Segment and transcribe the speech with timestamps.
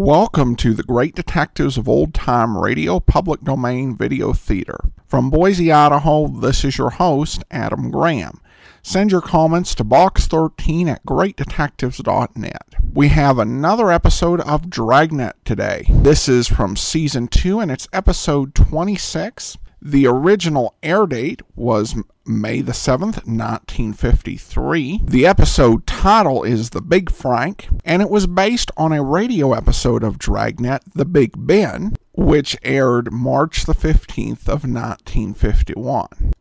[0.00, 4.78] Welcome to the Great Detectives of Old Time Radio Public Domain Video Theater.
[5.08, 8.40] From Boise, Idaho, this is your host, Adam Graham.
[8.80, 12.74] Send your comments to box13 at greatdetectives.net.
[12.94, 15.86] We have another episode of Dragnet today.
[15.90, 19.58] This is from season 2 and it's episode 26.
[19.82, 21.96] The original air date was
[22.28, 25.00] May the 7th, 1953.
[25.04, 30.04] The episode title is The Big Frank, and it was based on a radio episode
[30.04, 36.34] of Dragnet, The Big Ben, which aired March the 15th of 1951.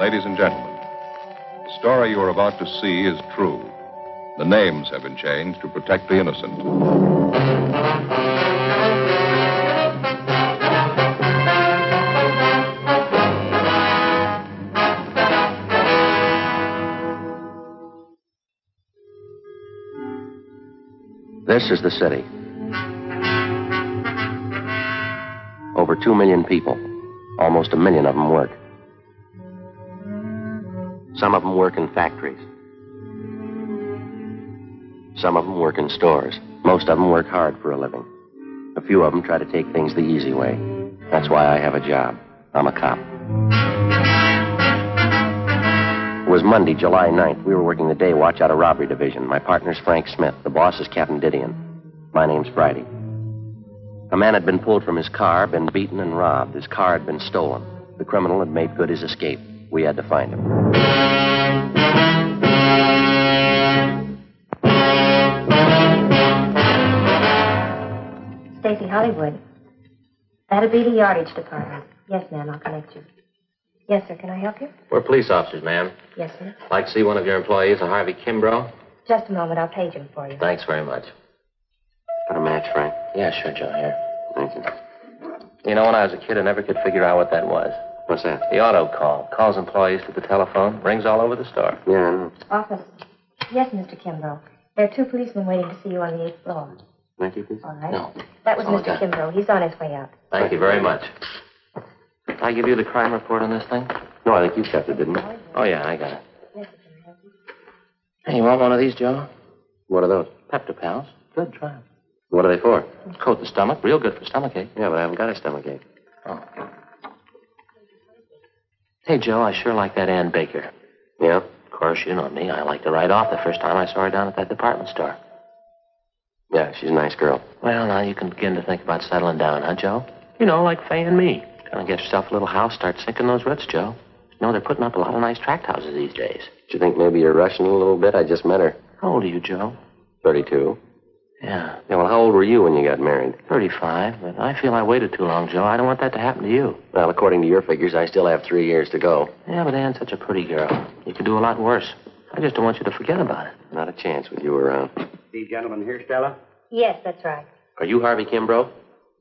[0.00, 0.74] Ladies and gentlemen,
[1.64, 3.70] the story you are about to see is true.
[4.38, 6.56] The names have been changed to protect the innocent.
[21.48, 22.24] This is the city.
[25.76, 26.78] Over two million people.
[27.40, 28.52] Almost a million of them work.
[31.16, 32.38] Some of them work in factories.
[35.20, 36.38] Some of them work in stores.
[36.64, 38.04] Most of them work hard for a living.
[38.76, 40.56] A few of them try to take things the easy way.
[41.10, 42.16] That's why I have a job.
[42.54, 42.98] I'm a cop.
[46.28, 47.44] It was Monday, July 9th.
[47.44, 49.26] We were working the day watch out of robbery division.
[49.26, 50.34] My partner's Frank Smith.
[50.44, 51.54] The boss is Captain Didion.
[52.12, 52.84] My name's Friday.
[54.12, 56.54] A man had been pulled from his car, been beaten and robbed.
[56.54, 57.64] His car had been stolen.
[57.98, 59.40] The criminal had made good his escape.
[59.70, 60.68] We had to find him.
[68.78, 69.38] Stacy Hollywood.
[70.50, 71.84] That'll be the yardage department.
[72.08, 73.02] Yes, ma'am, I'll connect you.
[73.88, 74.14] Yes, sir.
[74.16, 74.68] Can I help you?
[74.90, 75.90] We're police officers, ma'am.
[76.16, 76.54] Yes, sir.
[76.70, 78.70] Like to see one of your employees, a Harvey Kimbrough.
[79.08, 79.58] Just a moment.
[79.58, 80.38] I'll page him for you.
[80.38, 81.04] Thanks very much.
[82.28, 82.94] Got a match, Frank?
[83.16, 83.72] Yeah, sure, Joe.
[83.72, 83.96] Here.
[84.36, 84.62] Thank you.
[85.64, 87.72] You know, when I was a kid, I never could figure out what that was.
[88.06, 88.42] What's that?
[88.50, 89.28] The auto call.
[89.34, 90.80] Calls employees to the telephone.
[90.82, 91.78] Rings all over the store.
[91.86, 92.32] Yeah, I know.
[92.50, 92.80] Office.
[93.52, 94.00] Yes, Mr.
[94.00, 94.38] Kimbrough.
[94.76, 96.76] There are two policemen waiting to see you on the eighth floor.
[97.18, 97.60] Thank you, please.
[97.64, 97.90] All right.
[97.90, 98.12] No.
[98.44, 98.80] That was Oh, Mr.
[98.96, 99.06] okay.
[99.06, 99.32] Kimbrough.
[99.34, 100.10] He's on his way out.
[100.30, 101.02] Thank you very much.
[102.26, 103.86] Did I give you the crime report on this thing?
[104.24, 105.22] No, I think you kept it, didn't you?
[105.54, 106.22] Oh, yeah, I got it.
[106.56, 106.76] Yes, sir.
[106.94, 107.30] Can I you?
[108.26, 109.26] Hey, you want one of these, Joe?
[109.88, 110.26] What are those?
[110.52, 111.06] Pepto Pals.
[111.34, 111.82] Good, try 'em.
[112.30, 112.84] What are they for?
[113.20, 113.82] Coat the stomach.
[113.82, 114.68] Real good for stomachache.
[114.76, 115.80] Yeah, but I haven't got a stomachache.
[116.26, 116.44] Oh.
[119.06, 120.70] Hey, Joe, I sure like that Ann Baker.
[121.20, 121.36] Yeah?
[121.38, 122.50] Of course, you know me.
[122.50, 124.90] I liked her right off the first time I saw her down at that department
[124.90, 125.16] store.
[126.52, 127.42] Yeah, she's a nice girl.
[127.62, 130.06] Well, now you can begin to think about settling down, huh, Joe?
[130.40, 131.44] You know, like Fay and me.
[131.70, 133.94] Gonna get yourself a little house, start sinking those roots, Joe.
[134.30, 136.40] You know, they're putting up a lot of nice tract houses these days.
[136.68, 138.14] Do you think maybe you're rushing a little bit?
[138.14, 138.74] I just met her.
[139.00, 139.76] How old are you, Joe?
[140.22, 140.78] 32.
[141.42, 141.78] Yeah.
[141.88, 143.34] Yeah, well, how old were you when you got married?
[143.48, 145.64] 35, but I feel I waited too long, Joe.
[145.64, 146.76] I don't want that to happen to you.
[146.94, 149.28] Well, according to your figures, I still have three years to go.
[149.48, 150.86] Yeah, but Ann's such a pretty girl.
[151.06, 151.94] You could do a lot worse.
[152.32, 153.52] I just don't want you to forget about it.
[153.72, 154.90] Not a chance with you around.
[155.32, 156.36] These gentlemen here, Stella?
[156.70, 157.46] Yes, that's right.
[157.78, 158.70] Are you Harvey Kimbrough?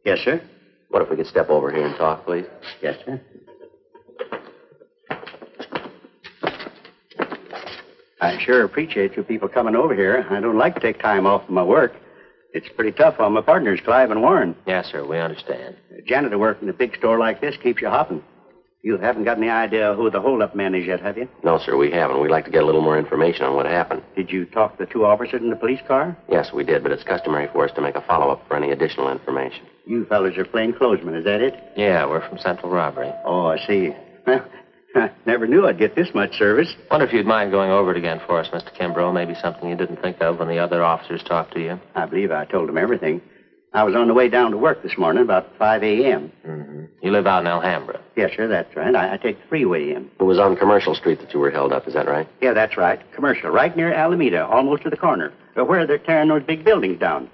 [0.05, 0.41] Yes, sir.
[0.89, 2.45] What if we could step over here and talk, please?
[2.81, 3.21] Yes, sir.
[8.19, 10.25] I sure appreciate you people coming over here.
[10.29, 11.93] I don't like to take time off from my work.
[12.53, 14.55] It's pretty tough on my partners, Clive and Warren.
[14.65, 15.05] Yes, sir.
[15.05, 15.75] We understand.
[16.05, 18.23] Janitor work in a big store like this keeps you hopping.
[18.83, 21.27] You haven't got any idea who the holdup man is yet, have you?
[21.43, 22.21] No, sir, we haven't.
[22.21, 24.03] We'd like to get a little more information on what happened.
[24.15, 26.15] Did you talk to the two officers in the police car?
[26.29, 29.11] Yes, we did, but it's customary for us to make a follow-up for any additional
[29.11, 29.65] information.
[29.85, 31.55] You fellas are plainclothesmen, is that it?
[31.75, 33.11] Yeah, we're from Central Robbery.
[33.25, 33.89] Oh, I see.
[34.27, 34.45] Well,
[34.95, 36.73] I never knew I'd get this much service.
[36.91, 38.73] Wonder if you'd mind going over it again for us, Mr.
[38.77, 39.13] Kimbrough.
[39.13, 41.79] Maybe something you didn't think of when the other officers talked to you.
[41.95, 43.21] I believe I told them everything.
[43.73, 46.31] I was on the way down to work this morning about 5 a.m.
[46.45, 46.85] Mm-hmm.
[47.01, 47.99] You live out in Alhambra.
[48.15, 48.95] Yes, sir, that's right.
[48.95, 50.09] I, I take the freeway in.
[50.19, 52.27] It was on Commercial Street that you were held up, is that right?
[52.41, 52.99] Yeah, that's right.
[53.13, 55.33] Commercial, right near Alameda, almost to the corner.
[55.57, 57.29] Uh, where they're tearing those big buildings down.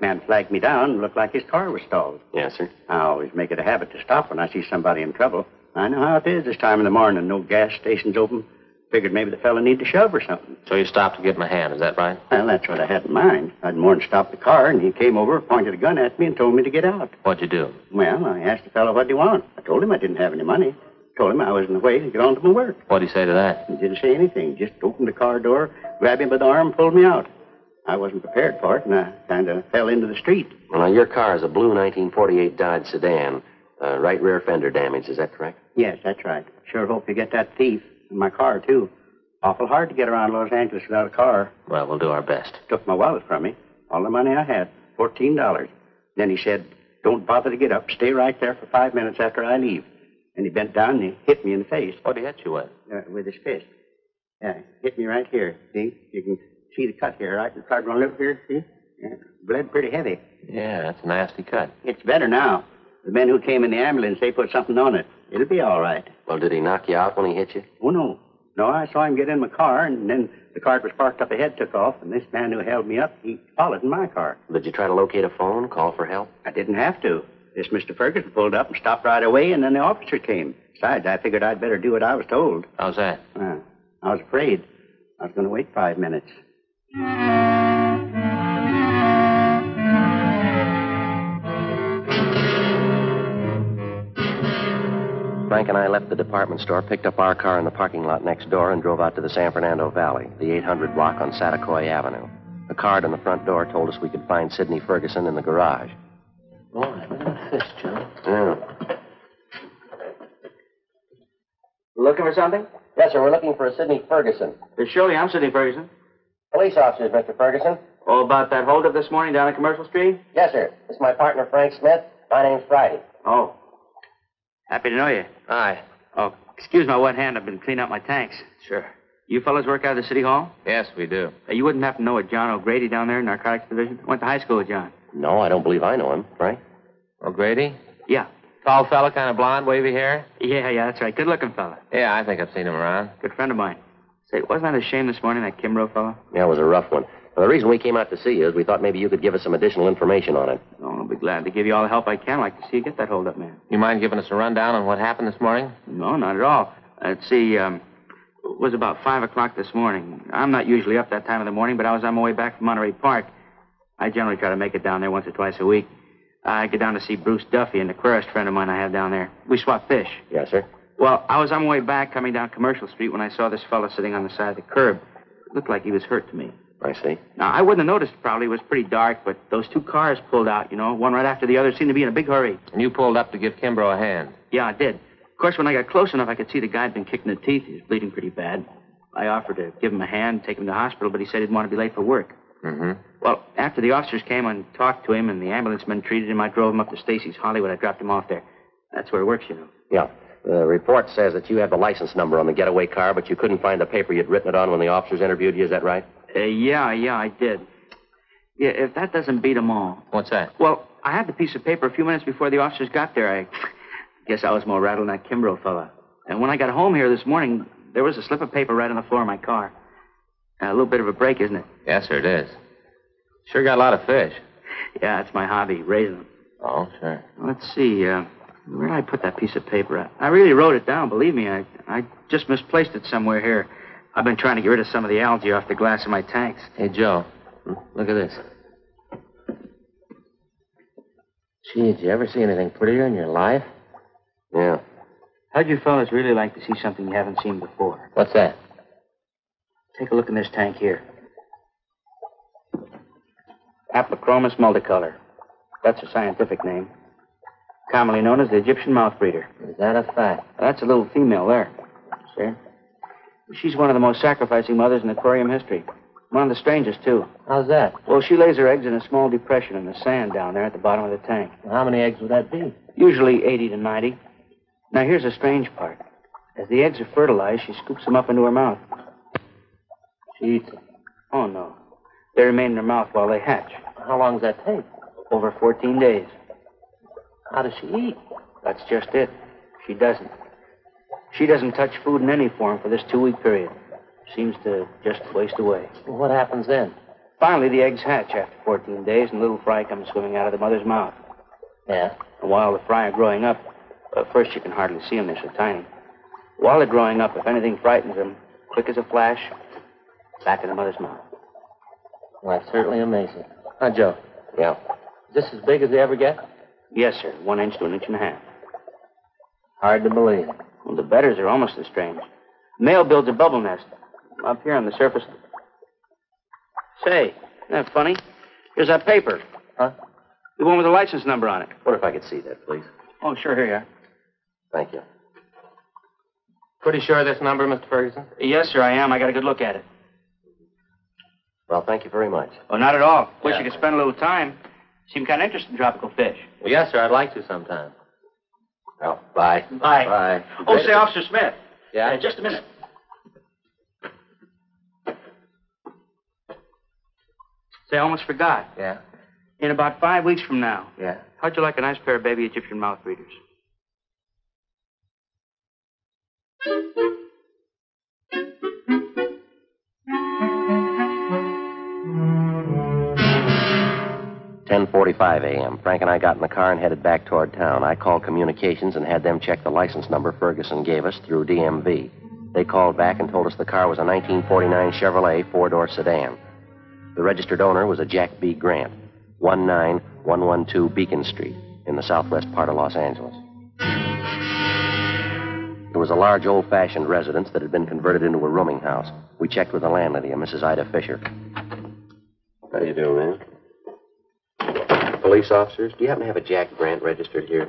[0.00, 2.20] Man flagged me down and looked like his car was stalled.
[2.34, 2.68] Yes, sir.
[2.88, 5.46] I always make it a habit to stop when I see somebody in trouble.
[5.74, 7.28] I know how it is this time in the morning.
[7.28, 8.44] No gas stations open.
[8.92, 10.56] Figured maybe the fella need to shove or something.
[10.68, 12.18] So you stopped to give him a hand, is that right?
[12.30, 13.52] Well, that's what I had in mind.
[13.62, 16.26] I'd more than stop the car, and he came over, pointed a gun at me,
[16.26, 17.10] and told me to get out.
[17.24, 17.74] What'd you do?
[17.92, 19.44] Well, I asked the fellow what he want.
[19.58, 20.74] I told him I didn't have any money.
[21.18, 22.76] Told him I was in the way to get on to my work.
[22.88, 23.66] What'd he say to that?
[23.68, 24.56] He didn't say anything.
[24.56, 27.26] Just opened the car door, grabbed him by the arm, pulled me out.
[27.86, 30.48] I wasn't prepared for it, and I kind of fell into the street.
[30.70, 33.42] Well, now, your car is a blue 1948 Dodge sedan.
[33.82, 35.58] Uh, right rear fender damage, is that correct?
[35.74, 36.46] Yes, that's right.
[36.70, 38.88] Sure hope you get that thief in my car, too.
[39.42, 41.52] Awful hard to get around Los Angeles without a car.
[41.68, 42.54] Well, we'll do our best.
[42.68, 43.54] Took my wallet from me.
[43.90, 44.68] All the money I had.
[44.96, 45.68] Fourteen dollars.
[46.16, 46.66] Then he said,
[47.04, 47.90] Don't bother to get up.
[47.90, 49.84] Stay right there for five minutes after I leave.
[50.36, 52.40] And he bent down and he hit me in the face What did he hit
[52.44, 52.68] you with?
[52.92, 53.66] uh, with his fist.
[54.42, 55.56] Yeah, hit me right here.
[55.72, 55.94] See?
[56.12, 56.38] You can
[56.74, 57.54] see the cut here, right?
[57.54, 58.62] The cardinal lip here, see?
[59.00, 59.16] Yeah,
[59.46, 60.18] bled pretty heavy.
[60.48, 61.70] Yeah, that's a nasty cut.
[61.84, 62.64] It's better now.
[63.06, 65.06] The men who came in the ambulance, they put something on it.
[65.30, 66.06] It'll be all right.
[66.26, 67.62] Well, did he knock you out when he hit you?
[67.80, 68.18] Oh, no.
[68.56, 71.30] No, I saw him get in my car, and then the cart was parked up
[71.30, 74.38] ahead, took off, and this man who held me up, he followed in my car.
[74.52, 76.28] Did you try to locate a phone, call for help?
[76.44, 77.24] I didn't have to.
[77.54, 77.96] This Mr.
[77.96, 80.54] Ferguson pulled up and stopped right away, and then the officer came.
[80.74, 82.66] Besides, I figured I'd better do what I was told.
[82.78, 83.20] How's that?
[83.38, 83.56] Uh,
[84.02, 84.64] I was afraid.
[85.20, 86.30] I was going to wait five minutes.
[95.48, 98.24] Frank and I left the department store, picked up our car in the parking lot
[98.24, 101.86] next door, and drove out to the San Fernando Valley, the 800 block on Saticoy
[101.88, 102.26] Avenue.
[102.68, 105.42] A card on the front door told us we could find Sidney Ferguson in the
[105.42, 105.90] garage.
[106.72, 108.08] Boy, look at that fist, Joe.
[108.26, 108.96] Yeah.
[111.96, 112.66] Looking for something?
[112.98, 113.22] Yes, sir.
[113.22, 114.54] We're looking for a Sidney Ferguson.
[114.78, 115.88] Uh, surely, I'm Sidney Ferguson.
[116.52, 117.36] Police officers, Mr.
[117.36, 117.78] Ferguson.
[118.08, 120.18] Oh, about that holdup this morning down at Commercial Street?
[120.34, 120.74] Yes, sir.
[120.88, 122.00] This is my partner, Frank Smith.
[122.30, 123.00] My name's Friday.
[123.24, 123.54] Oh.
[124.68, 125.24] Happy to know you.
[125.48, 125.82] Hi.
[126.16, 127.36] Oh, excuse my wet hand.
[127.36, 128.36] I've been cleaning out my tanks.
[128.66, 128.84] Sure.
[129.28, 130.52] You fellas work out of the city hall?
[130.64, 131.32] Yes, we do.
[131.48, 133.98] Uh, you wouldn't happen to know a John O'Grady down there, in Narcotics Division?
[134.06, 134.92] Went to high school with John.
[135.12, 136.24] No, I don't believe I know him.
[136.36, 136.60] Frank?
[137.24, 137.74] O'Grady?
[138.08, 138.26] Yeah.
[138.64, 140.26] Tall fella, kind of blonde, wavy hair?
[140.40, 141.14] Yeah, yeah, that's right.
[141.14, 141.78] Good looking fella.
[141.92, 143.10] Yeah, I think I've seen him around.
[143.20, 143.76] Good friend of mine.
[144.30, 146.16] Say, wasn't that a shame this morning, that Kimbrough fella?
[146.34, 147.04] Yeah, it was a rough one.
[147.36, 149.22] Well, the reason we came out to see you is we thought maybe you could
[149.22, 150.60] give us some additional information on it.
[150.82, 152.40] Oh, I'll be glad to give you all the help I can.
[152.40, 153.60] I'd like to see you get that holdup man.
[153.70, 155.70] You mind giving us a rundown on what happened this morning?
[155.86, 156.74] No, not at all.
[157.00, 157.80] Uh, let's see, um,
[158.42, 160.28] it was about 5 o'clock this morning.
[160.32, 162.32] I'm not usually up that time of the morning, but I was on my way
[162.32, 163.26] back from Monterey Park.
[164.00, 165.86] I generally try to make it down there once or twice a week.
[166.44, 169.12] I get down to see Bruce Duffy, an aquarist friend of mine I have down
[169.12, 169.30] there.
[169.48, 170.08] We swap fish.
[170.32, 170.66] Yes, sir.
[170.98, 173.62] Well, I was on my way back coming down Commercial Street when I saw this
[173.70, 175.00] fellow sitting on the side of the curb.
[175.46, 176.50] It looked like he was hurt to me.
[176.82, 177.18] I see.
[177.36, 178.46] Now, I wouldn't have noticed probably.
[178.46, 181.46] It was pretty dark, but those two cars pulled out, you know, one right after
[181.46, 182.58] the other, seemed to be in a big hurry.
[182.72, 184.34] And you pulled up to give Kimbrough a hand.
[184.52, 184.96] Yeah, I did.
[184.96, 187.26] Of course, when I got close enough, I could see the guy had been kicked
[187.26, 187.64] in the teeth.
[187.66, 188.64] He was bleeding pretty bad.
[189.14, 191.40] I offered to give him a hand, take him to the hospital, but he said
[191.40, 192.34] he'd want to be late for work.
[192.62, 192.92] Mm-hmm.
[193.22, 196.40] Well, after the officers came and talked to him and the ambulance men treated him,
[196.40, 197.70] I drove him up to Stacy's Hollywood.
[197.70, 198.42] I dropped him off there.
[198.92, 199.68] That's where it works, you know.
[199.90, 200.08] Yeah.
[200.44, 203.36] The report says that you have the license number on the getaway car, but you
[203.36, 205.64] couldn't find the paper you'd written it on when the officers interviewed you.
[205.64, 206.04] Is that right?
[206.34, 207.60] Uh, yeah, yeah, I did.
[208.58, 210.02] Yeah, if that doesn't beat 'em all.
[210.10, 210.58] What's that?
[210.58, 213.30] Well, I had the piece of paper a few minutes before the officers got there.
[213.32, 213.46] I
[214.26, 215.90] guess I was more rattled than that Kimbrough fella.
[216.28, 218.90] And when I got home here this morning, there was a slip of paper right
[218.90, 219.72] on the floor of my car.
[220.62, 221.64] a little bit of a break, isn't it?
[221.86, 222.48] Yes, sir, it is.
[223.44, 224.32] Sure got a lot of fish.
[225.02, 226.26] Yeah, it's my hobby, raising them.
[226.64, 227.22] Oh, sure.
[227.38, 228.24] Let's see, uh,
[228.66, 230.10] where did I put that piece of paper at?
[230.18, 231.48] I really wrote it down, believe me.
[231.48, 233.68] I, I just misplaced it somewhere here.
[234.16, 236.10] I've been trying to get rid of some of the algae off the glass in
[236.10, 236.62] my tanks.
[236.74, 237.26] Hey, Joe,
[237.94, 238.32] look at this.
[241.74, 243.62] Gee, did you ever see anything prettier in your life?
[244.54, 244.80] Yeah.
[245.50, 248.10] How'd you fellas really like to see something you haven't seen before?
[248.14, 248.56] What's that?
[249.98, 251.02] Take a look in this tank here.
[253.94, 255.14] Haplochromis multicolor.
[255.84, 256.88] That's her scientific name.
[257.92, 259.46] Commonly known as the Egyptian mouth breeder.
[259.68, 260.46] Is that a fact?
[260.58, 261.70] That's a little female there.
[262.36, 262.50] See?
[263.54, 265.84] She's one of the most sacrificing mothers in aquarium history.
[266.30, 267.24] One of the strangest, too.
[267.46, 267.94] How's that?
[268.08, 270.72] Well, she lays her eggs in a small depression in the sand down there at
[270.72, 271.52] the bottom of the tank.
[271.70, 272.74] How many eggs would that be?
[272.96, 274.18] Usually 80 to 90.
[274.92, 275.98] Now, here's the strange part.
[276.60, 278.78] As the eggs are fertilized, she scoops them up into her mouth.
[280.40, 280.80] She eats them.
[281.32, 281.76] Oh, no.
[282.34, 283.70] They remain in her mouth while they hatch.
[284.06, 284.84] How long does that take?
[285.30, 286.26] Over 14 days.
[287.52, 288.16] How does she eat?
[288.64, 289.30] That's just it.
[289.86, 290.30] She doesn't.
[291.36, 293.70] She doesn't touch food in any form for this two week period.
[294.34, 295.88] Seems to just waste away.
[296.06, 296.94] What happens then?
[297.38, 300.58] Finally, the eggs hatch after 14 days, and little fry comes swimming out of the
[300.58, 301.14] mother's mouth.
[301.88, 302.14] Yeah.
[302.40, 303.60] And while the fry are growing up,
[304.16, 305.84] uh, first you can hardly see them, they're so tiny.
[306.58, 308.36] While they're growing up, if anything frightens them,
[308.70, 309.40] quick as a flash,
[310.44, 311.20] back in the mother's mouth.
[312.42, 313.44] Well, that's certainly amazing.
[313.78, 314.16] Huh, Joe?
[314.58, 314.76] Yeah.
[315.28, 316.38] Is this as big as they ever get?
[316.94, 317.34] Yes, sir.
[317.42, 318.40] One inch to an inch and a half.
[319.80, 320.46] Hard to believe.
[320.86, 322.20] Well, the bettas are almost as strange.
[322.78, 323.84] Male builds a bubble nest
[324.46, 325.24] up here on the surface.
[327.04, 328.14] Say, isn't that funny?
[328.76, 329.42] Here's that paper.
[329.76, 329.90] Huh?
[330.58, 331.68] The one with the license number on it.
[331.82, 332.84] What if I could see that, please?
[333.22, 333.86] Oh, sure, here you are.
[334.72, 335.00] Thank you.
[336.82, 337.88] Pretty sure of this number, Mr.
[337.88, 338.24] Ferguson?
[338.40, 339.12] Yes, sir, I am.
[339.12, 339.84] I got a good look at it.
[341.68, 342.50] Well, thank you very much.
[342.70, 343.28] Oh, not at all.
[343.42, 343.58] Wish Yeah.
[343.64, 344.56] you could spend a little time.
[345.12, 346.38] Seem kind of interested in tropical fish.
[346.60, 347.00] Well, yes, sir.
[347.00, 347.90] I'd like to sometime.
[349.00, 349.64] Well, bye.
[349.70, 350.04] Bye.
[350.04, 350.44] Bye.
[350.66, 351.54] Oh, say, Officer Smith.
[351.92, 352.08] Yeah?
[352.08, 352.64] Uh, just a minute.
[357.90, 358.66] Say, I almost forgot.
[358.78, 358.98] Yeah?
[359.60, 361.18] In about five weeks from now, Yeah?
[361.40, 363.32] how'd you like a nice pair of baby Egyptian mouth breeders?
[374.66, 375.78] Ten forty-five a.m.
[375.80, 377.84] Frank and I got in the car and headed back toward town.
[377.84, 382.10] I called communications and had them check the license number Ferguson gave us through DMV.
[382.52, 386.36] They called back and told us the car was a 1949 Chevrolet four-door sedan.
[387.14, 388.54] The registered owner was a Jack B.
[388.54, 388.92] Grant,
[389.38, 391.54] 19112 Beacon Street
[391.86, 393.34] in the southwest part of Los Angeles.
[395.94, 399.12] It was a large old-fashioned residence that had been converted into a rooming house.
[399.38, 400.64] We checked with the landlady, a Mrs.
[400.64, 401.20] Ida Fisher.
[402.72, 403.55] How you do, man?
[405.26, 407.68] Police officers, do you happen to have a Jack Grant registered here?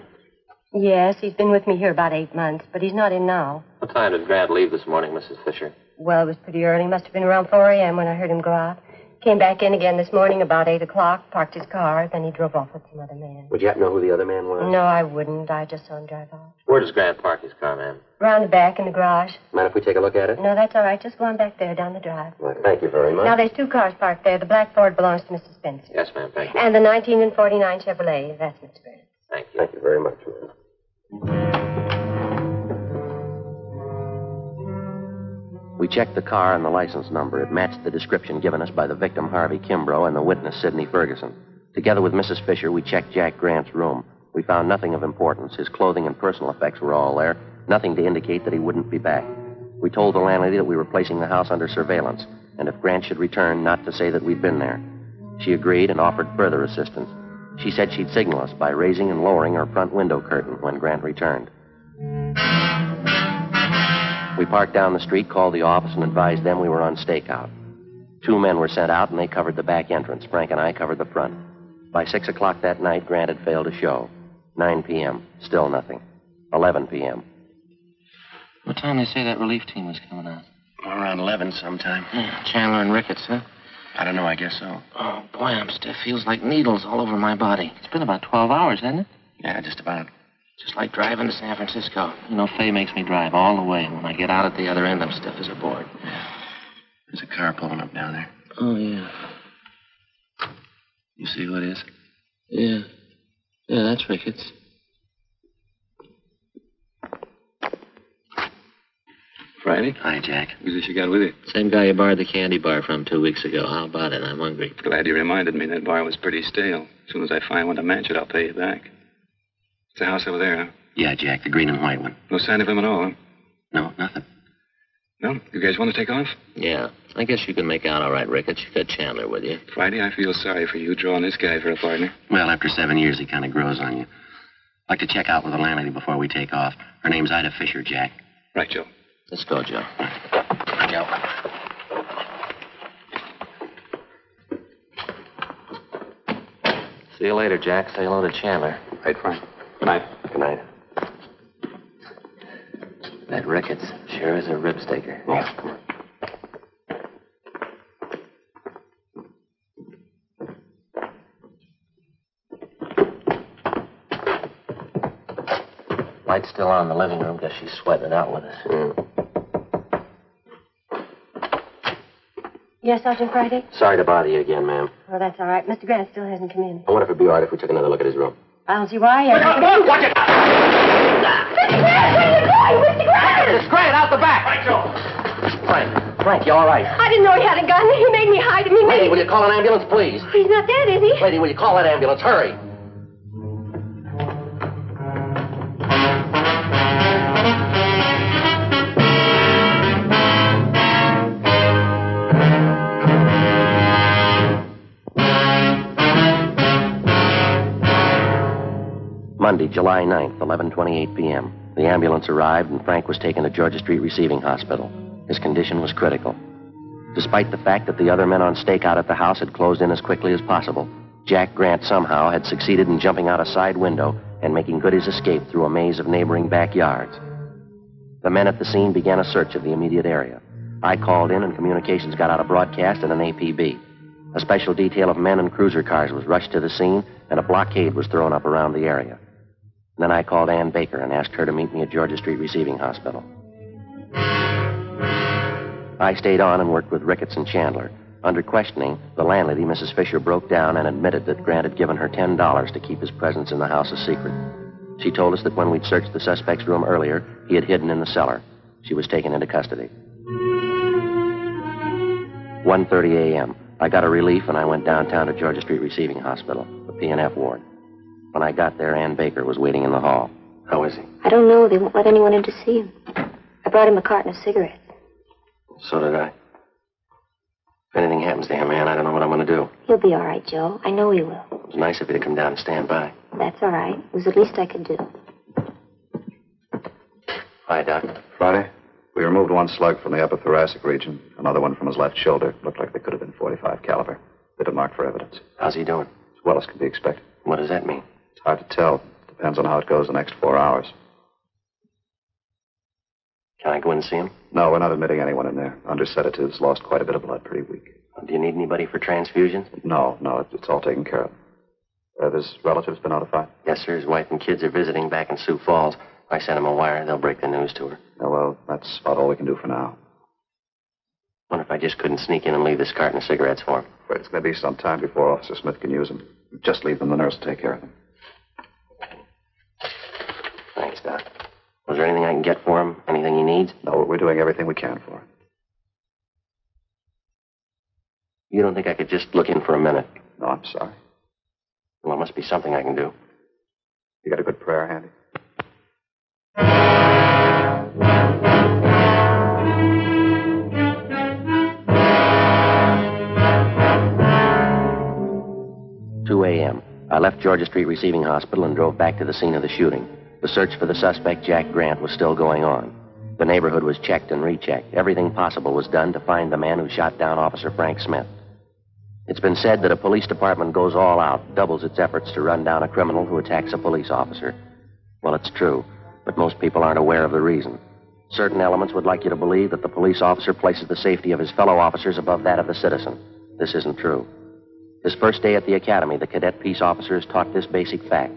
[0.76, 3.64] Yes, he's been with me here about eight months, but he's not in now.
[3.80, 5.44] What time did Grant leave this morning, Mrs.
[5.44, 5.74] Fisher?
[5.98, 6.86] Well, it was pretty early.
[6.86, 7.98] Must have been around 4 a.m.
[7.98, 8.78] when I heard him go out.
[9.22, 12.56] Came back in again this morning about 8 o'clock, parked his car, then he drove
[12.56, 13.48] off with some other man.
[13.50, 14.72] Would you happen to know who the other man was?
[14.72, 15.50] No, I wouldn't.
[15.50, 16.54] I just saw him drive off.
[16.66, 17.98] Where does Grant park his car, ma'am?
[18.20, 19.32] Round the back in the garage.
[19.54, 20.40] Mind if we take a look at it?
[20.40, 21.02] No, that's all right.
[21.02, 22.34] Just go on back there down the drive.
[22.40, 23.26] Well, thank you very much.
[23.26, 24.38] Now, there's two cars parked there.
[24.38, 25.56] The black Ford belongs to Mrs.
[25.56, 25.92] Spencer.
[25.94, 26.60] Yes, ma'am, thank you.
[26.60, 28.84] And the 19 and 49 Chevrolet, that's Mr.
[28.84, 29.02] Grant.
[29.32, 29.60] Thank you.
[29.60, 31.84] Thank you very much, ma'am.
[35.78, 37.42] We checked the car and the license number.
[37.42, 40.88] It matched the description given us by the victim, Harvey Kimbrough, and the witness, Sidney
[40.88, 41.34] Ferguson.
[41.76, 42.44] Together with Mrs.
[42.46, 44.04] Fisher, we checked Jack Grant's room.
[44.34, 45.56] We found nothing of importance.
[45.56, 48.98] His clothing and personal effects were all there, nothing to indicate that he wouldn't be
[48.98, 49.24] back.
[49.80, 52.26] We told the landlady that we were placing the house under surveillance,
[52.58, 54.82] and if Grant should return, not to say that we'd been there.
[55.40, 57.10] She agreed and offered further assistance.
[57.62, 61.04] She said she'd signal us by raising and lowering her front window curtain when Grant
[61.04, 61.52] returned.
[64.38, 67.50] We parked down the street, called the office, and advised them we were on stakeout.
[68.24, 70.26] Two men were sent out, and they covered the back entrance.
[70.30, 71.34] Frank and I covered the front.
[71.92, 74.10] By 6 o'clock that night, Grant had failed to show.
[74.56, 76.02] 9 p.m., still nothing.
[76.54, 77.24] 11 p.m.
[78.66, 80.44] What time they say that relief team was coming out?
[80.86, 82.06] Around 11 sometime.
[82.14, 83.42] Yeah, Chandler and Ricketts, huh?
[83.96, 84.80] I don't know, I guess so.
[85.00, 85.96] Oh, boy, I'm stiff.
[86.04, 87.74] Feels like needles all over my body.
[87.80, 89.08] It's been about 12 hours, hasn't it?
[89.40, 90.08] Yeah, just about.
[90.60, 92.14] Just like driving to San Francisco.
[92.30, 93.86] You know, Fay makes me drive all the way.
[93.86, 95.86] When I get out at the other end, I'm stiff as a board.
[97.08, 98.30] There's a car pulling up down there.
[98.60, 99.10] Oh, yeah.
[101.16, 101.84] You see who it is?
[102.50, 102.80] Yeah.
[103.68, 104.52] Yeah, that's Ricketts.
[109.64, 109.92] Friday?
[110.00, 110.50] Hi, Jack.
[110.64, 111.34] Who's this you got with you?
[111.48, 113.68] Same guy you borrowed the candy bar from two weeks ago.
[113.68, 114.24] How about it?
[114.24, 114.74] I'm hungry.
[114.82, 115.66] Glad you reminded me.
[115.66, 116.88] That bar was pretty stale.
[117.08, 118.90] As soon as I find one to match it, I'll pay you back.
[119.98, 120.72] It's the house over there, huh?
[120.96, 122.16] Yeah, Jack, the green and white one.
[122.30, 123.16] No sign of him at all, huh?
[123.74, 124.24] No, nothing.
[125.24, 125.40] No?
[125.52, 126.28] You guys want to take off?
[126.54, 126.90] Yeah.
[127.16, 128.64] I guess you can make out all right, Ricketts.
[128.64, 129.58] You got Chandler with you.
[129.74, 132.14] Friday, I feel sorry for you drawing this guy for a partner.
[132.30, 134.04] Well, after seven years, he kind of grows on you.
[134.04, 136.76] I'd like to check out with the landlady before we take off.
[137.02, 138.12] Her name's Ida Fisher, Jack.
[138.56, 138.86] Right, Joe.
[139.32, 139.82] Let's go, Joe.
[140.92, 141.06] Joe.
[147.18, 147.90] See you later, Jack.
[147.90, 148.80] Say hello to Chandler.
[149.04, 149.42] Right, fine.
[149.80, 150.04] Good night.
[150.32, 150.60] Good night.
[153.30, 155.22] That Ricketts sure is a rib staker.
[155.28, 155.78] Yeah.
[166.26, 167.38] Light's still on in the living room.
[167.38, 168.96] Guess she's sweating it out with us.
[172.82, 173.66] Yes, Sergeant Friday?
[173.74, 174.90] Sorry to bother you again, ma'am.
[175.10, 175.68] Well, that's all right.
[175.68, 175.86] Mr.
[175.86, 176.84] Grant still hasn't come in.
[176.88, 178.34] I wonder if it'd be all right if we took another look at his room.
[178.68, 179.32] I don't see why.
[179.32, 179.88] Watch it!
[179.88, 180.12] Watch it!
[180.12, 181.80] Mr.
[181.80, 183.00] Grant, where are you going?
[183.00, 183.08] Mr.
[183.08, 183.48] Grant!
[183.56, 184.44] It's Grant out the back.
[184.44, 184.92] Right, Joe.
[185.72, 185.88] Frank,
[186.20, 186.84] Frank, you all right?
[186.84, 187.88] I didn't know he had a gun.
[187.96, 188.76] He made me hide him.
[188.76, 190.20] He Lady, made will you call an ambulance, please?
[190.36, 191.16] He's not dead, is he?
[191.24, 192.20] Lady, will you call that ambulance?
[192.20, 192.52] Hurry.
[209.48, 211.54] Monday, July 9th, 11:28 p.m.
[211.78, 214.92] The ambulance arrived and Frank was taken to Georgia Street Receiving Hospital.
[215.30, 216.36] His condition was critical.
[217.16, 219.90] Despite the fact that the other men on stakeout at the house had closed in
[219.90, 220.86] as quickly as possible,
[221.26, 225.08] Jack Grant somehow had succeeded in jumping out a side window and making good his
[225.08, 227.18] escape through a maze of neighboring backyards.
[228.24, 230.42] The men at the scene began a search of the immediate area.
[230.84, 233.80] I called in, and communications got out a broadcast and an APB.
[234.36, 237.44] A special detail of men and cruiser cars was rushed to the scene, and a
[237.44, 239.18] blockade was thrown up around the area.
[239.98, 242.78] Then I called Ann Baker and asked her to meet me at Georgia Street Receiving
[242.78, 243.24] Hospital.
[246.00, 247.92] I stayed on and worked with Ricketts and Chandler.
[248.24, 249.96] Under questioning, the landlady, Mrs.
[249.96, 253.52] Fisher, broke down and admitted that Grant had given her $10 to keep his presence
[253.52, 254.34] in the house a secret.
[255.00, 258.00] She told us that when we'd searched the suspect's room earlier, he had hidden in
[258.00, 258.42] the cellar.
[258.84, 259.90] She was taken into custody.
[262.66, 263.56] 1.30 a.m.
[263.80, 267.36] I got a relief and I went downtown to Georgia Street Receiving Hospital, the P&F
[267.36, 267.62] ward.
[268.32, 270.30] When I got there, Ann Baker was waiting in the hall.
[270.70, 271.02] How is he?
[271.24, 271.68] I don't know.
[271.68, 272.92] They won't let anyone in to see him.
[273.66, 274.80] I brought him a carton of cigarettes.
[275.82, 276.28] So did I.
[276.28, 279.70] If anything happens to him, Ann, I don't know what I'm going to do.
[279.86, 280.80] He'll be all right, Joe.
[280.84, 281.46] I know he will.
[281.52, 283.12] It was nice of you to come down and stand by.
[283.38, 283.96] That's all right.
[283.98, 284.98] It was the least I could do.
[287.68, 288.04] Hi, Doc.
[288.38, 288.70] Friday,
[289.16, 292.54] we removed one slug from the upper thoracic region, another one from his left shoulder.
[292.64, 294.20] Looked like they could have been 45 caliber.
[294.58, 295.40] Bit of mark for evidence.
[295.60, 296.08] How's he doing?
[296.08, 297.24] As well as can be expected.
[297.44, 298.04] What does that mean?
[298.48, 299.02] It's hard to tell.
[299.28, 300.86] Depends on how it goes the next four hours.
[303.62, 304.32] Can I go in and see him?
[304.54, 305.78] No, we're not admitting anyone in there.
[305.86, 307.90] Under sedatives, lost quite a bit of blood, pretty weak.
[308.26, 309.68] Do you need anybody for transfusions?
[309.84, 311.32] No, no, it, it's all taken care of.
[312.24, 313.50] Uh, his relatives been notified?
[313.66, 313.98] Yes, sir.
[313.98, 315.98] His wife and kids are visiting back in Sioux Falls.
[316.32, 317.06] I sent him a wire.
[317.06, 318.00] They'll break the news to her.
[318.22, 319.98] Oh, well, that's about all we can do for now.
[321.52, 323.92] Wonder if I just couldn't sneak in and leave this carton of cigarettes for him.
[324.08, 326.26] But it's going to be some time before Officer Smith can use them.
[326.64, 327.10] Just leave them.
[327.10, 327.92] The nurse will take care of them.
[330.78, 331.24] Thanks, Doc.
[331.88, 332.98] Was there anything I can get for him?
[333.08, 333.74] Anything he needs?
[333.84, 335.28] No, we're doing everything we can for him.
[338.50, 340.08] You don't think I could just look in for a minute?
[340.40, 340.94] No, I'm sorry.
[342.04, 343.14] Well, there must be something I can do.
[344.24, 345.10] You got a good prayer handy?
[356.28, 356.82] Two a.m.
[357.10, 360.06] I left Georgia Street Receiving Hospital and drove back to the scene of the shooting.
[360.42, 362.96] The search for the suspect, Jack Grant, was still going on.
[363.40, 364.94] The neighborhood was checked and rechecked.
[364.94, 368.28] Everything possible was done to find the man who shot down Officer Frank Smith.
[369.28, 372.64] It's been said that a police department goes all out, doubles its efforts to run
[372.64, 374.56] down a criminal who attacks a police officer.
[375.22, 375.84] Well, it's true,
[376.26, 377.78] but most people aren't aware of the reason.
[378.30, 381.40] Certain elements would like you to believe that the police officer places the safety of
[381.40, 383.20] his fellow officers above that of the citizen.
[383.60, 384.26] This isn't true.
[385.04, 388.34] His first day at the academy, the cadet peace officers taught this basic fact.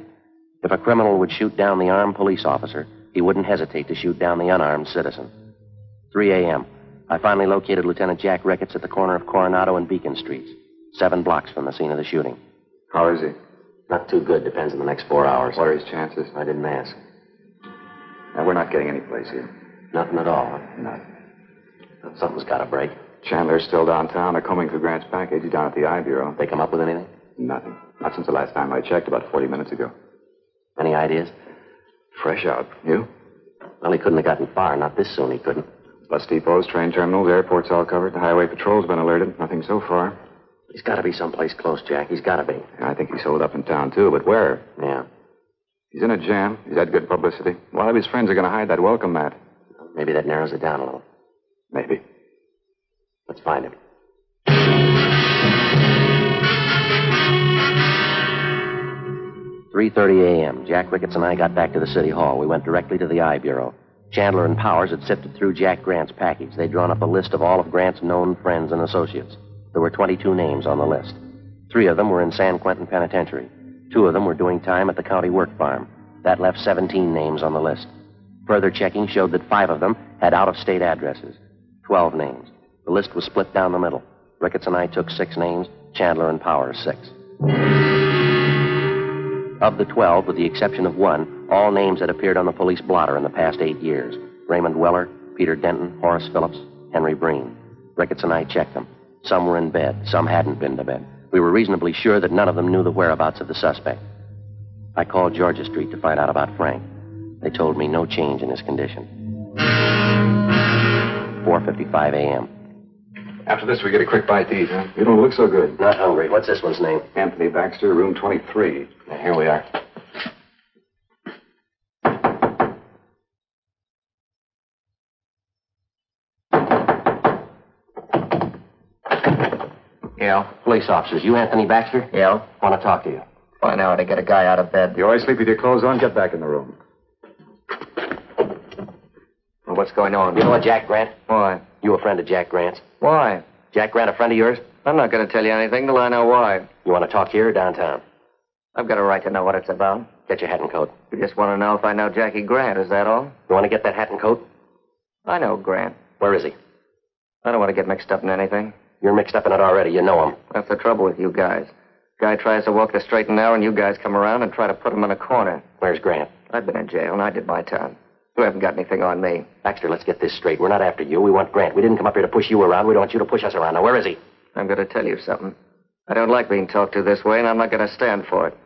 [0.62, 4.18] If a criminal would shoot down the armed police officer, he wouldn't hesitate to shoot
[4.18, 5.30] down the unarmed citizen.
[6.12, 6.66] 3 a.m.
[7.08, 10.50] I finally located Lieutenant Jack Ricketts at the corner of Coronado and Beacon Streets,
[10.92, 12.36] seven blocks from the scene of the shooting.
[12.92, 13.28] How is he?
[13.88, 14.44] Not too good.
[14.44, 15.56] Depends on the next four hours.
[15.56, 16.28] What are his chances?
[16.36, 16.94] I didn't ask.
[18.36, 19.50] Now, we're not getting any place here.
[19.92, 20.60] Nothing at all.
[20.78, 21.16] Nothing.
[22.16, 22.90] Something's got to break.
[23.24, 24.34] Chandler's still downtown.
[24.34, 25.42] They're combing through Grant's package.
[25.42, 26.34] He's down at the I Bureau.
[26.38, 27.06] They come up with anything?
[27.38, 27.76] Nothing.
[28.00, 29.90] Not since the last time I checked, about 40 minutes ago.
[30.80, 31.28] Any ideas?
[32.22, 32.66] Fresh out.
[32.86, 33.06] You?
[33.82, 34.76] Well, he couldn't have gotten far.
[34.76, 35.66] Not this soon, he couldn't.
[36.08, 38.14] Bus depots, train terminals, airports all covered.
[38.14, 39.38] The highway patrol's been alerted.
[39.38, 40.18] Nothing so far.
[40.72, 42.08] He's got to be someplace close, Jack.
[42.08, 42.58] He's got to be.
[42.80, 44.62] I think he's holed up in town, too, but where?
[44.80, 45.04] Yeah.
[45.90, 46.58] He's in a jam.
[46.66, 47.56] He's had good publicity.
[47.72, 49.36] A lot of his friends are going to hide that welcome mat.
[49.94, 51.02] Maybe that narrows it down a little.
[51.72, 52.00] Maybe.
[53.28, 53.74] Let's find him.
[59.74, 60.66] 3.30 a.m.
[60.66, 62.38] Jack Ricketts and I got back to the city hall.
[62.38, 63.72] We went directly to the I Bureau.
[64.10, 66.56] Chandler and Powers had sifted through Jack Grant's package.
[66.56, 69.36] They'd drawn up a list of all of Grant's known friends and associates.
[69.72, 71.14] There were 22 names on the list.
[71.70, 73.48] Three of them were in San Quentin Penitentiary.
[73.92, 75.88] Two of them were doing time at the county work farm.
[76.24, 77.86] That left 17 names on the list.
[78.48, 81.36] Further checking showed that five of them had out of state addresses.
[81.84, 82.48] 12 names.
[82.86, 84.02] The list was split down the middle.
[84.40, 86.98] Ricketts and I took six names, Chandler and Powers six.
[89.60, 92.80] Of the 12, with the exception of one, all names had appeared on the police
[92.80, 94.16] blotter in the past eight years
[94.48, 96.56] Raymond Weller, Peter Denton, Horace Phillips,
[96.94, 97.54] Henry Breen.
[97.94, 98.88] Ricketts and I checked them.
[99.22, 101.06] Some were in bed, some hadn't been to bed.
[101.30, 104.00] We were reasonably sure that none of them knew the whereabouts of the suspect.
[104.96, 106.82] I called Georgia Street to find out about Frank.
[107.42, 109.54] They told me no change in his condition.
[111.44, 112.48] 4.55 a.m.
[113.50, 114.86] After this, we get a quick bite to eat, huh?
[114.96, 115.80] You don't look so good.
[115.80, 116.28] Not hungry.
[116.28, 117.00] What's this one's name?
[117.16, 118.88] Anthony Baxter, room 23.
[119.08, 119.64] Now, here we are.
[130.16, 130.48] Yeah.
[130.62, 131.24] Police officers.
[131.24, 132.08] You Anthony Baxter?
[132.12, 132.46] Yeah.
[132.62, 133.20] Want to talk to you.
[133.60, 134.94] Find out how to get a guy out of bed.
[134.96, 135.98] You always sleep with your clothes on.
[135.98, 136.76] Get back in the room.
[139.66, 140.36] Well, what's going on?
[140.36, 141.10] You know what, Jack Grant?
[141.26, 141.58] Why?
[141.82, 142.82] You a friend of Jack Grant's?
[142.98, 143.42] Why?
[143.72, 144.58] Jack Grant a friend of yours?
[144.84, 146.68] I'm not going to tell you anything till I know why.
[146.84, 148.02] You want to talk here or downtown?
[148.76, 150.06] I've got a right to know what it's about.
[150.28, 150.92] Get your hat and coat.
[151.10, 153.32] You just want to know if I know Jackie Grant, is that all?
[153.48, 154.46] You want to get that hat and coat?
[155.24, 155.96] I know Grant.
[156.18, 156.50] Where is he?
[157.44, 158.74] I don't want to get mixed up in anything.
[159.00, 159.92] You're mixed up in it already.
[159.92, 160.36] You know him.
[160.52, 161.66] That's the trouble with you guys.
[162.20, 164.66] Guy tries to walk the straight and narrow, and you guys come around and try
[164.66, 165.62] to put him in a corner.
[165.78, 166.28] Where's Grant?
[166.50, 167.96] I've been in jail, and I did my time.
[168.40, 169.44] You haven't got anything on me.
[169.62, 170.58] Baxter, let's get this straight.
[170.58, 171.20] We're not after you.
[171.20, 171.76] We want Grant.
[171.76, 172.86] We didn't come up here to push you around.
[172.86, 173.74] We don't want you to push us around.
[173.74, 174.16] Now, where is he?
[174.56, 175.54] I'm going to tell you something.
[176.08, 178.48] I don't like being talked to this way, and I'm not going to stand for
[178.48, 178.56] it.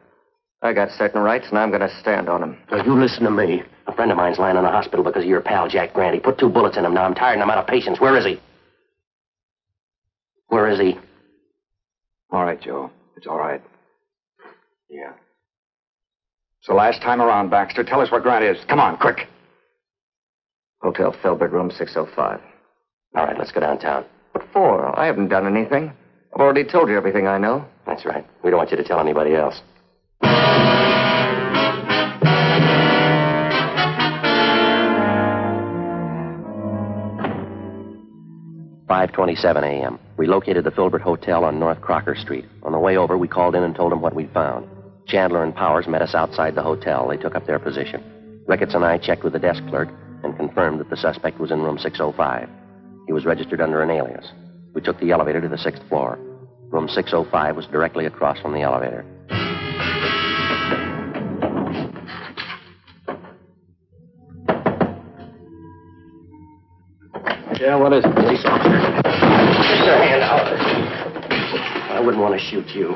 [0.63, 2.57] I got certain rights, and I'm going to stand on them.
[2.71, 3.65] Now, you listen to me.
[3.89, 6.15] A friend of mine's lying in the hospital because of your pal, Jack Grant.
[6.15, 6.95] He put two bullets in him.
[6.95, 7.99] Now I'm tired and I'm out of patience.
[7.99, 8.41] Where is he?
[10.47, 10.97] Where is he?
[12.31, 12.93] All right, Joe.
[13.17, 13.61] It's all right.
[14.89, 15.15] Yeah.
[16.61, 17.83] It's the last time around, Baxter.
[17.83, 18.57] Tell us where Grant is.
[18.69, 19.27] Come on, quick.
[20.85, 22.40] Hotel Filbert, room 605.
[23.16, 24.05] All right, let's go downtown.
[24.33, 24.99] What for?
[24.99, 25.90] I haven't done anything.
[26.35, 27.64] I've already told you everything I know.
[27.87, 28.27] That's right.
[28.42, 29.62] We don't want you to tell anybody else.
[38.87, 39.99] Five twenty-seven a.m.
[40.18, 42.44] We located the Filbert Hotel on North Crocker Street.
[42.62, 44.68] On the way over, we called in and told them what we'd found.
[45.07, 47.09] Chandler and Powers met us outside the hotel.
[47.09, 48.05] They took up their position.
[48.47, 49.88] Ricketts and I checked with the desk clerk
[50.25, 52.49] and confirmed that the suspect was in room 605.
[53.07, 54.33] He was registered under an alias.
[54.75, 56.19] We took the elevator to the sixth floor.
[56.71, 59.05] Room 605 was directly across from the elevator.
[67.61, 68.15] Yeah, what is it?
[68.15, 69.03] Police officer.
[69.03, 70.47] Get your hand out.
[71.93, 72.95] I wouldn't want to shoot you.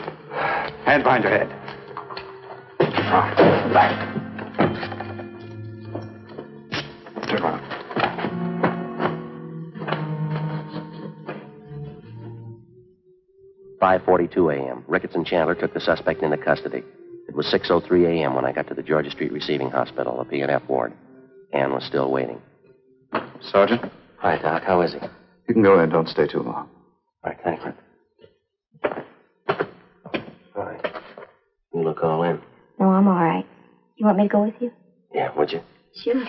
[0.85, 1.49] Hand behind your head.
[2.81, 4.18] Ah, Back.
[13.89, 14.85] 5:42 a.m.
[14.87, 16.83] Ricketts and Chandler took the suspect into custody.
[17.27, 18.35] It was 6:03 a.m.
[18.35, 20.93] when I got to the Georgia Street Receiving Hospital, the PNF ward.
[21.55, 22.43] Ann was still waiting.
[23.41, 23.91] Sergeant.
[24.19, 24.63] Hi, Doc.
[24.65, 24.99] How is he?
[25.49, 25.89] You can go in.
[25.89, 26.69] Don't stay too long.
[27.25, 27.39] All right.
[27.43, 27.73] Thank you.
[30.55, 30.95] All right.
[31.73, 32.41] You look all in.
[32.79, 33.47] No, I'm all right.
[33.97, 34.71] You want me to go with you?
[35.15, 35.63] Yeah, would you?
[35.95, 36.25] Sure.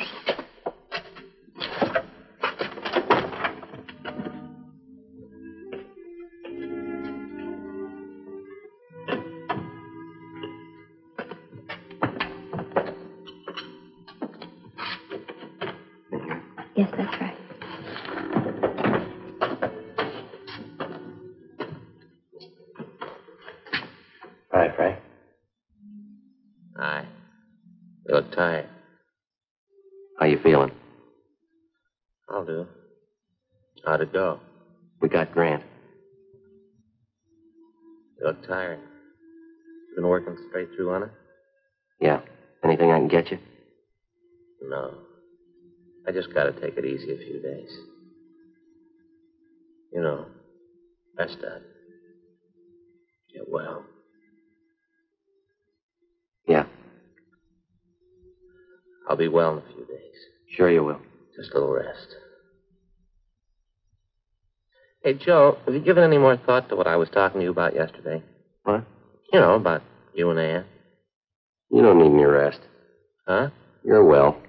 [46.62, 47.72] Take it easy a few days.
[49.94, 50.26] You know,
[51.18, 51.62] rest up.
[53.34, 53.84] Get well.
[56.48, 56.66] Yeah.
[59.10, 60.16] I'll be well in a few days.
[60.56, 61.02] Sure you will.
[61.36, 62.16] Just a little rest.
[65.04, 67.52] Hey, Joe, have you given any more thought to what I was talking to you
[67.52, 68.22] about yesterday?
[68.64, 68.84] What?
[69.32, 69.82] You know, about
[70.14, 70.66] you and Ann.
[71.72, 72.60] You don't need any rest.
[73.26, 73.50] Huh?
[73.84, 74.42] You're well.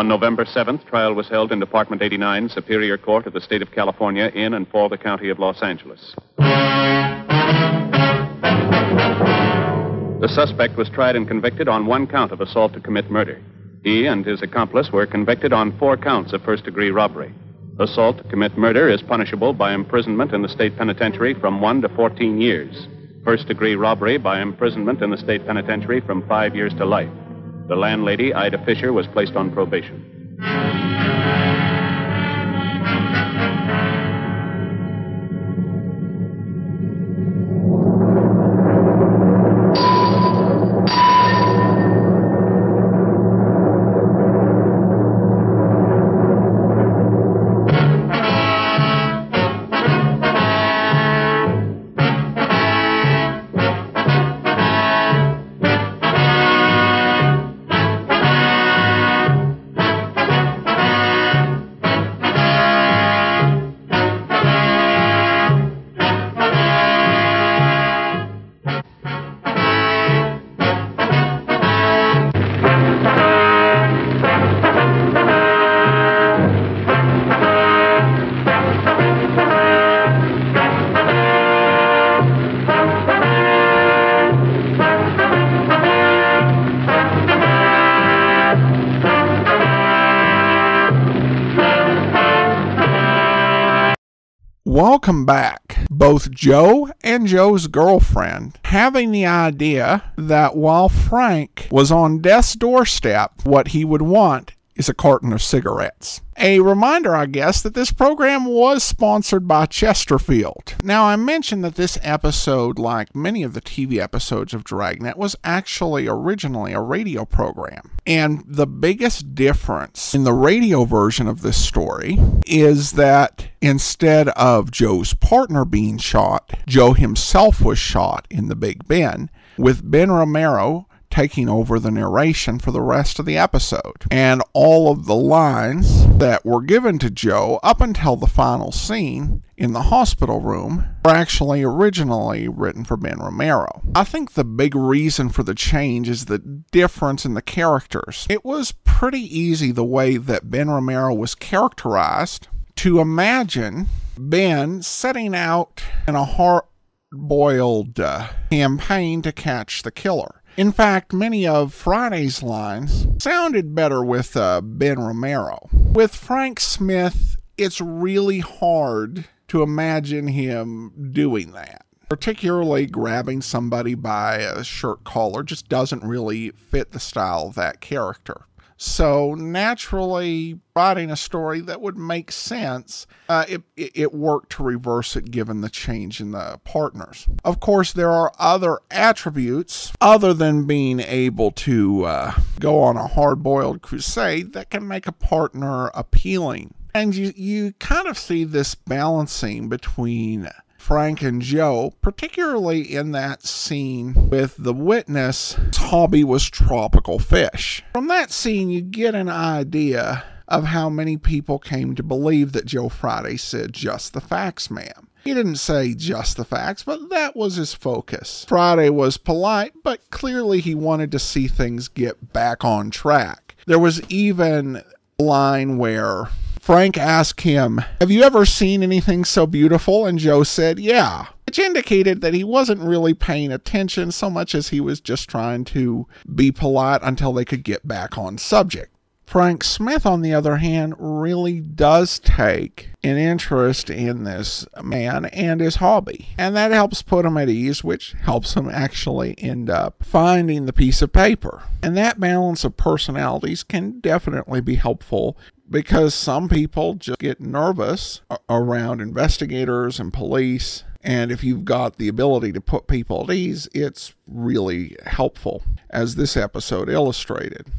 [0.00, 3.70] On November 7th, trial was held in Department 89, Superior Court of the State of
[3.70, 6.14] California, in and for the County of Los Angeles.
[10.18, 13.42] The suspect was tried and convicted on one count of assault to commit murder.
[13.84, 17.34] He and his accomplice were convicted on four counts of first degree robbery.
[17.78, 21.90] Assault to commit murder is punishable by imprisonment in the state penitentiary from one to
[21.90, 22.88] 14 years.
[23.22, 27.12] First degree robbery by imprisonment in the state penitentiary from five years to life.
[27.70, 30.40] The landlady, Ida Fisher, was placed on probation.
[94.80, 95.86] Welcome back.
[95.90, 103.44] Both Joe and Joe's girlfriend having the idea that while Frank was on death's doorstep,
[103.44, 106.20] what he would want is a carton of cigarettes.
[106.38, 110.74] A reminder, I guess, that this program was sponsored by Chesterfield.
[110.82, 115.36] Now, I mentioned that this episode, like many of the TV episodes of Dragnet, was
[115.44, 117.90] actually originally a radio program.
[118.06, 124.70] And the biggest difference in the radio version of this story is that instead of
[124.70, 129.28] Joe's partner being shot, Joe himself was shot in the Big Ben,
[129.58, 130.86] with Ben Romero
[131.20, 134.06] taking over the narration for the rest of the episode.
[134.10, 139.42] And all of the lines that were given to Joe up until the final scene
[139.54, 143.82] in the hospital room were actually originally written for Ben Romero.
[143.94, 148.26] I think the big reason for the change is the difference in the characters.
[148.30, 155.34] It was pretty easy the way that Ben Romero was characterized to imagine Ben setting
[155.34, 156.62] out in a hard
[157.12, 160.39] boiled uh, campaign to catch the killer.
[160.60, 165.70] In fact, many of Friday's lines sounded better with uh, Ben Romero.
[165.72, 171.86] With Frank Smith, it's really hard to imagine him doing that.
[172.10, 177.80] Particularly grabbing somebody by a shirt collar just doesn't really fit the style of that
[177.80, 178.42] character.
[178.82, 185.16] So naturally, writing a story that would make sense, uh, it, it worked to reverse
[185.16, 187.28] it given the change in the partners.
[187.44, 193.06] Of course, there are other attributes other than being able to uh, go on a
[193.06, 196.72] hard boiled crusade that can make a partner appealing.
[196.94, 200.48] And you, you kind of see this balancing between
[200.80, 207.84] Frank and Joe, particularly in that scene with the witness, his hobby was tropical fish.
[207.92, 212.64] From that scene, you get an idea of how many people came to believe that
[212.64, 215.08] Joe Friday said just the facts, ma'am.
[215.22, 218.46] He didn't say just the facts, but that was his focus.
[218.48, 223.54] Friday was polite, but clearly he wanted to see things get back on track.
[223.66, 224.82] There was even
[225.18, 226.30] a line where
[226.60, 230.04] Frank asked him, Have you ever seen anything so beautiful?
[230.04, 234.68] And Joe said, Yeah, which indicated that he wasn't really paying attention so much as
[234.68, 238.94] he was just trying to be polite until they could get back on subject.
[239.30, 245.60] Frank Smith, on the other hand, really does take an interest in this man and
[245.60, 246.30] his hobby.
[246.36, 250.72] And that helps put him at ease, which helps him actually end up finding the
[250.72, 251.62] piece of paper.
[251.80, 255.38] And that balance of personalities can definitely be helpful
[255.70, 260.82] because some people just get nervous around investigators and police.
[261.04, 266.16] And if you've got the ability to put people at ease, it's really helpful, as
[266.16, 267.70] this episode illustrated.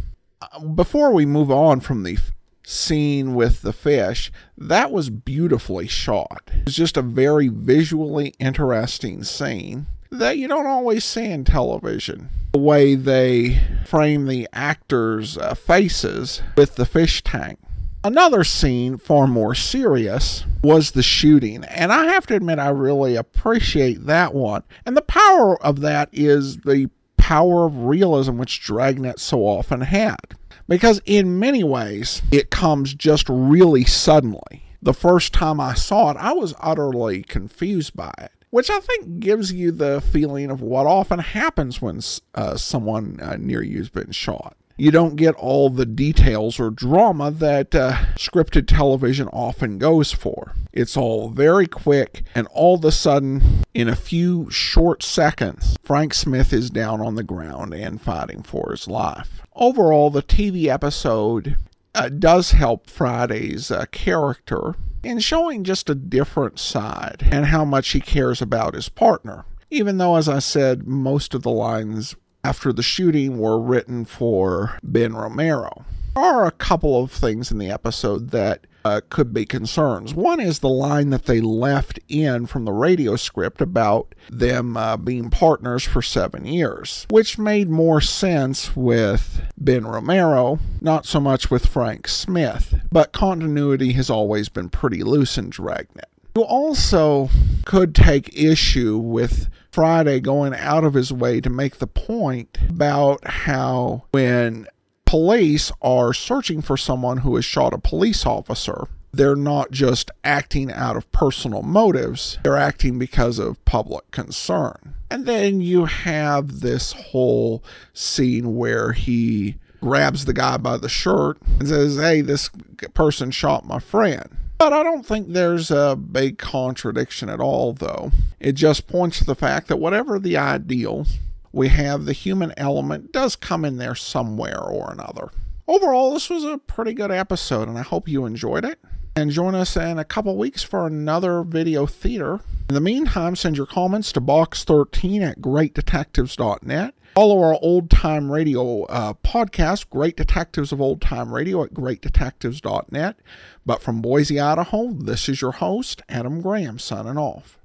[0.41, 2.17] Uh, before we move on from the
[2.63, 6.49] scene with the fish, that was beautifully shot.
[6.65, 12.29] It's just a very visually interesting scene that you don't always see in television.
[12.53, 17.59] The way they frame the actors' uh, faces with the fish tank
[18.03, 21.63] Another scene, far more serious, was the shooting.
[21.65, 24.63] And I have to admit, I really appreciate that one.
[24.87, 26.89] And the power of that is the
[27.31, 30.35] power of realism, which Dragnet so often had.
[30.67, 34.63] Because in many ways, it comes just really suddenly.
[34.81, 39.21] The first time I saw it, I was utterly confused by it which I think
[39.21, 42.01] gives you the feeling of what often happens when
[42.35, 46.71] uh, someone uh, near you has been shot you don't get all the details or
[46.71, 50.55] drama that uh, scripted television often goes for.
[50.73, 56.15] It's all very quick, and all of a sudden, in a few short seconds, Frank
[56.15, 59.43] Smith is down on the ground and fighting for his life.
[59.55, 61.57] Overall, the TV episode
[61.93, 67.89] uh, does help Friday's uh, character in showing just a different side and how much
[67.89, 69.45] he cares about his partner.
[69.69, 74.77] Even though, as I said, most of the lines after the shooting were written for
[74.83, 75.85] Ben Romero.
[76.15, 80.13] There are a couple of things in the episode that uh, could be concerns.
[80.13, 84.97] One is the line that they left in from the radio script about them uh,
[84.97, 91.51] being partners for seven years, which made more sense with Ben Romero, not so much
[91.51, 92.75] with Frank Smith.
[92.91, 96.09] But continuity has always been pretty loose in Dragnet.
[96.35, 97.29] You also
[97.65, 103.25] could take issue with Friday going out of his way to make the point about
[103.25, 104.67] how when
[105.05, 110.71] police are searching for someone who has shot a police officer, they're not just acting
[110.71, 114.95] out of personal motives, they're acting because of public concern.
[115.09, 121.37] And then you have this whole scene where he grabs the guy by the shirt
[121.59, 122.49] and says, Hey, this
[122.93, 124.37] person shot my friend.
[124.61, 128.11] But I don't think there's a big contradiction at all, though.
[128.39, 131.07] It just points to the fact that whatever the ideal,
[131.51, 135.31] we have the human element does come in there somewhere or another.
[135.67, 138.77] Overall, this was a pretty good episode, and I hope you enjoyed it.
[139.15, 142.41] And join us in a couple weeks for another video theater.
[142.69, 146.93] In the meantime, send your comments to box13 at greatdetectives.net.
[147.13, 153.17] Follow our old time radio uh, podcast, Great Detectives of Old Time Radio, at greatdetectives.net.
[153.65, 157.59] But from Boise, Idaho, this is your host, Adam Graham, signing off.